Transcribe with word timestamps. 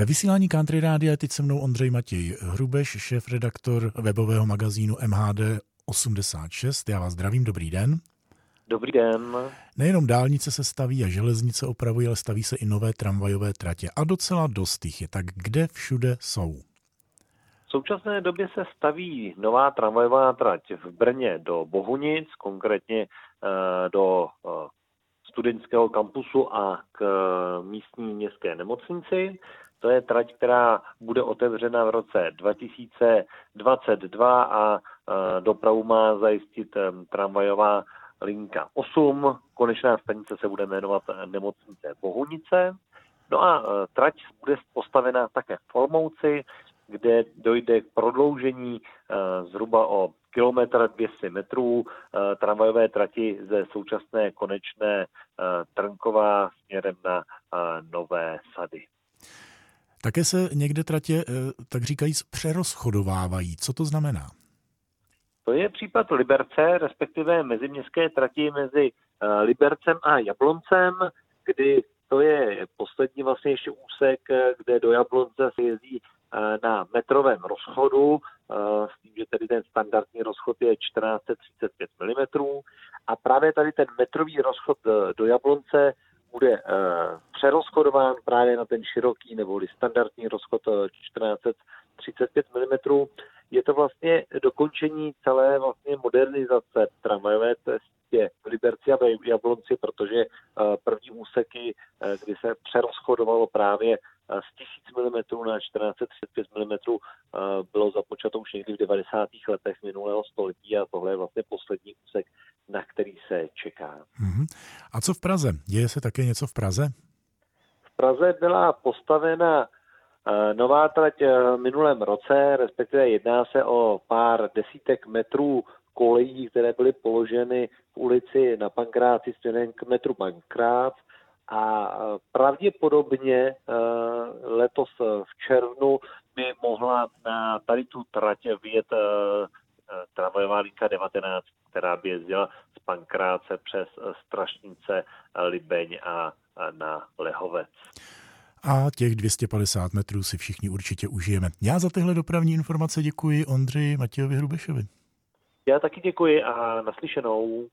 Ve 0.00 0.06
vysílání 0.06 0.48
Country 0.48 0.80
Rádia 0.80 1.10
je 1.10 1.16
teď 1.16 1.30
se 1.30 1.42
mnou 1.42 1.58
Ondřej 1.58 1.90
Matěj 1.90 2.36
Hrubeš, 2.40 2.88
šéf-redaktor 2.88 3.92
webového 4.02 4.46
magazínu 4.46 4.96
MHD 5.06 5.40
86. 5.86 6.88
Já 6.88 7.00
vás 7.00 7.12
zdravím, 7.12 7.44
dobrý 7.44 7.70
den. 7.70 7.96
Dobrý 8.68 8.92
den. 8.92 9.36
Nejenom 9.78 10.06
dálnice 10.06 10.50
se 10.50 10.64
staví 10.64 11.04
a 11.04 11.08
železnice 11.08 11.66
opravují, 11.66 12.06
ale 12.06 12.16
staví 12.16 12.42
se 12.42 12.56
i 12.56 12.66
nové 12.66 12.92
tramvajové 12.92 13.52
tratě. 13.52 13.88
A 13.96 14.04
docela 14.04 14.46
dost 14.46 14.84
jich 14.84 15.00
je. 15.00 15.08
Tak 15.08 15.26
kde 15.26 15.66
všude 15.72 16.16
jsou? 16.20 16.52
V 17.66 17.70
současné 17.70 18.20
době 18.20 18.48
se 18.54 18.64
staví 18.76 19.34
nová 19.38 19.70
tramvajová 19.70 20.32
trať 20.32 20.62
v 20.84 20.90
Brně 20.90 21.38
do 21.38 21.64
Bohunic, 21.64 22.28
konkrétně 22.38 23.02
eh, 23.02 23.88
do 23.92 24.26
eh, 24.26 24.59
studentského 25.30 25.88
kampusu 25.88 26.54
a 26.54 26.82
k 26.92 27.02
místní 27.62 28.14
městské 28.14 28.54
nemocnici. 28.54 29.38
To 29.80 29.90
je 29.90 30.00
trať, 30.00 30.34
která 30.34 30.82
bude 31.00 31.22
otevřena 31.22 31.84
v 31.84 31.90
roce 31.90 32.30
2022 32.30 34.42
a 34.42 34.76
e, 34.76 34.80
dopravu 35.40 35.84
má 35.84 36.18
zajistit 36.18 36.76
e, 36.76 36.80
tramvajová 37.10 37.84
linka 38.22 38.68
8. 38.74 39.38
Konečná 39.54 39.98
stanice 39.98 40.36
se 40.40 40.48
bude 40.48 40.66
jmenovat 40.66 41.02
nemocnice 41.24 41.94
Bohunice. 42.00 42.76
No 43.30 43.42
a 43.42 43.64
trať 43.92 44.14
bude 44.40 44.56
postavena 44.74 45.28
také 45.28 45.56
v 45.56 45.74
Olmouci, 45.74 46.44
kde 46.88 47.24
dojde 47.36 47.80
k 47.80 47.84
prodloužení 47.94 48.80
zhruba 49.50 49.86
o 49.86 50.12
kilometr 50.30 50.90
200 50.96 51.30
metrů 51.30 51.84
tramvajové 52.40 52.88
trati 52.88 53.38
ze 53.48 53.64
současné 53.72 54.30
konečné 54.32 55.06
Trnková 55.74 56.50
směrem 56.66 56.96
na 57.04 57.22
Nové 57.92 58.38
Sady. 58.54 58.86
Také 60.02 60.24
se 60.24 60.48
někde 60.54 60.84
tratě, 60.84 61.24
eh, 61.28 61.32
tak 61.68 61.82
říkají, 61.82 62.12
přerozchodovávají. 62.30 63.56
Co 63.56 63.72
to 63.72 63.84
znamená? 63.84 64.26
To 65.44 65.52
je 65.52 65.68
případ 65.68 66.10
Liberce, 66.10 66.78
respektive 66.78 67.42
meziměstské 67.42 68.08
trati 68.10 68.50
mezi 68.50 68.90
eh, 69.22 69.40
Libercem 69.42 69.98
a 70.02 70.18
Jabloncem, 70.18 70.94
kdy 71.44 71.82
to 72.08 72.20
je 72.20 72.66
poslední 72.76 73.22
vlastně 73.22 73.50
ještě 73.50 73.70
úsek, 73.70 74.20
eh, 74.30 74.54
kde 74.64 74.80
do 74.80 74.92
Jablonce 74.92 75.50
se 75.54 75.62
jezdí 75.62 76.02
na 76.62 76.86
metrovém 76.94 77.38
rozchodu, 77.42 78.20
ten 79.50 79.62
standardní 79.62 80.22
rozchod 80.22 80.56
je 80.60 80.76
1435 80.76 81.90
mm. 82.00 82.60
A 83.06 83.16
právě 83.16 83.52
tady 83.52 83.72
ten 83.72 83.86
metrový 83.98 84.38
rozchod 84.38 84.78
do 85.16 85.26
Jablonce 85.26 85.94
bude 86.32 86.50
uh, 86.50 86.62
přerozchodován 87.32 88.14
právě 88.24 88.56
na 88.56 88.64
ten 88.64 88.84
široký 88.84 89.34
nebo 89.34 89.60
standardní 89.76 90.28
rozchod 90.28 90.62
1435 90.62 92.46
eh, 92.54 92.58
mm. 92.58 93.06
Je 93.50 93.62
to 93.62 93.74
vlastně 93.74 94.24
dokončení 94.42 95.14
celé 95.24 95.58
vlastně 95.58 95.96
modernizace 96.04 96.86
tramvajové 97.02 97.54
cestě 97.54 98.30
v 98.42 98.46
Liberci 98.46 98.92
a 98.92 98.96
v 98.96 99.26
Jablonci, 99.26 99.76
protože 99.76 100.24
první 100.84 101.10
úseky, 101.10 101.74
kdy 102.24 102.34
se 102.40 102.54
přerozchodovalo 102.64 103.46
právě 103.46 103.98
z 104.30 104.56
1000 104.56 104.96
mm 104.96 105.14
na 105.46 105.58
1435 105.58 106.46
mm 106.56 106.76
bylo 107.72 107.90
započato 107.90 108.38
už 108.38 108.52
někdy 108.52 108.72
v 108.72 108.78
90. 108.78 109.28
letech 109.48 109.76
minulého 109.84 110.24
století 110.24 110.76
a 110.76 110.86
tohle 110.90 111.12
je 111.12 111.16
vlastně 111.16 111.42
poslední 111.48 111.94
úsek, 112.06 112.26
na 112.68 112.84
který 112.84 113.14
se 113.28 113.48
čeká. 113.54 113.98
Mm-hmm. 113.98 114.46
A 114.92 115.00
co 115.00 115.14
v 115.14 115.20
Praze? 115.20 115.52
Děje 115.66 115.88
se 115.88 116.00
také 116.00 116.24
něco 116.24 116.46
v 116.46 116.52
Praze? 116.52 116.88
V 117.82 117.96
Praze 117.96 118.34
byla 118.40 118.72
postavena 118.72 119.68
nová 120.52 120.88
trať 120.88 121.20
v 121.20 121.56
minulém 121.56 122.02
roce, 122.02 122.56
respektive 122.56 123.08
jedná 123.08 123.44
se 123.44 123.64
o 123.64 124.00
pár 124.08 124.50
desítek 124.54 125.06
metrů 125.06 125.64
kolejí, 125.94 126.48
které 126.48 126.72
byly 126.72 126.92
položeny 126.92 127.68
v 127.92 127.96
ulici 127.96 128.56
na 128.56 128.70
Pankráci 128.70 129.34
směrem 129.40 129.72
k 129.72 129.82
metru 129.82 130.14
Pankrác 130.14 130.94
a 131.48 131.98
pravděpodobně 132.32 133.54
letos 134.60 134.88
v 134.98 135.32
červnu 135.46 135.98
by 136.36 136.42
mohla 136.62 137.08
na 137.24 137.58
tady 137.58 137.84
tu 137.84 138.04
trať 138.10 138.38
vyjet 138.62 138.86
tramvajová 140.14 140.60
linka 140.60 140.88
19, 140.88 141.46
která 141.70 141.96
by 141.96 142.08
jezdila 142.08 142.48
z 142.76 142.84
Pankráce 142.84 143.58
přes 143.64 143.88
Strašnice, 144.26 145.04
Libeň 145.48 145.98
a 146.02 146.32
na 146.70 147.06
Lehovec. 147.18 147.68
A 148.62 148.90
těch 148.96 149.16
250 149.16 149.92
metrů 149.92 150.22
si 150.22 150.36
všichni 150.38 150.68
určitě 150.68 151.08
užijeme. 151.08 151.48
Já 151.62 151.78
za 151.78 151.90
tyhle 151.90 152.14
dopravní 152.14 152.52
informace 152.52 153.02
děkuji 153.02 153.46
Ondřeji 153.46 153.96
Matějovi 153.96 154.36
Hrubešovi. 154.36 154.82
Já 155.66 155.78
taky 155.78 156.00
děkuji 156.00 156.42
a 156.42 156.82
naslyšenou. 156.82 157.66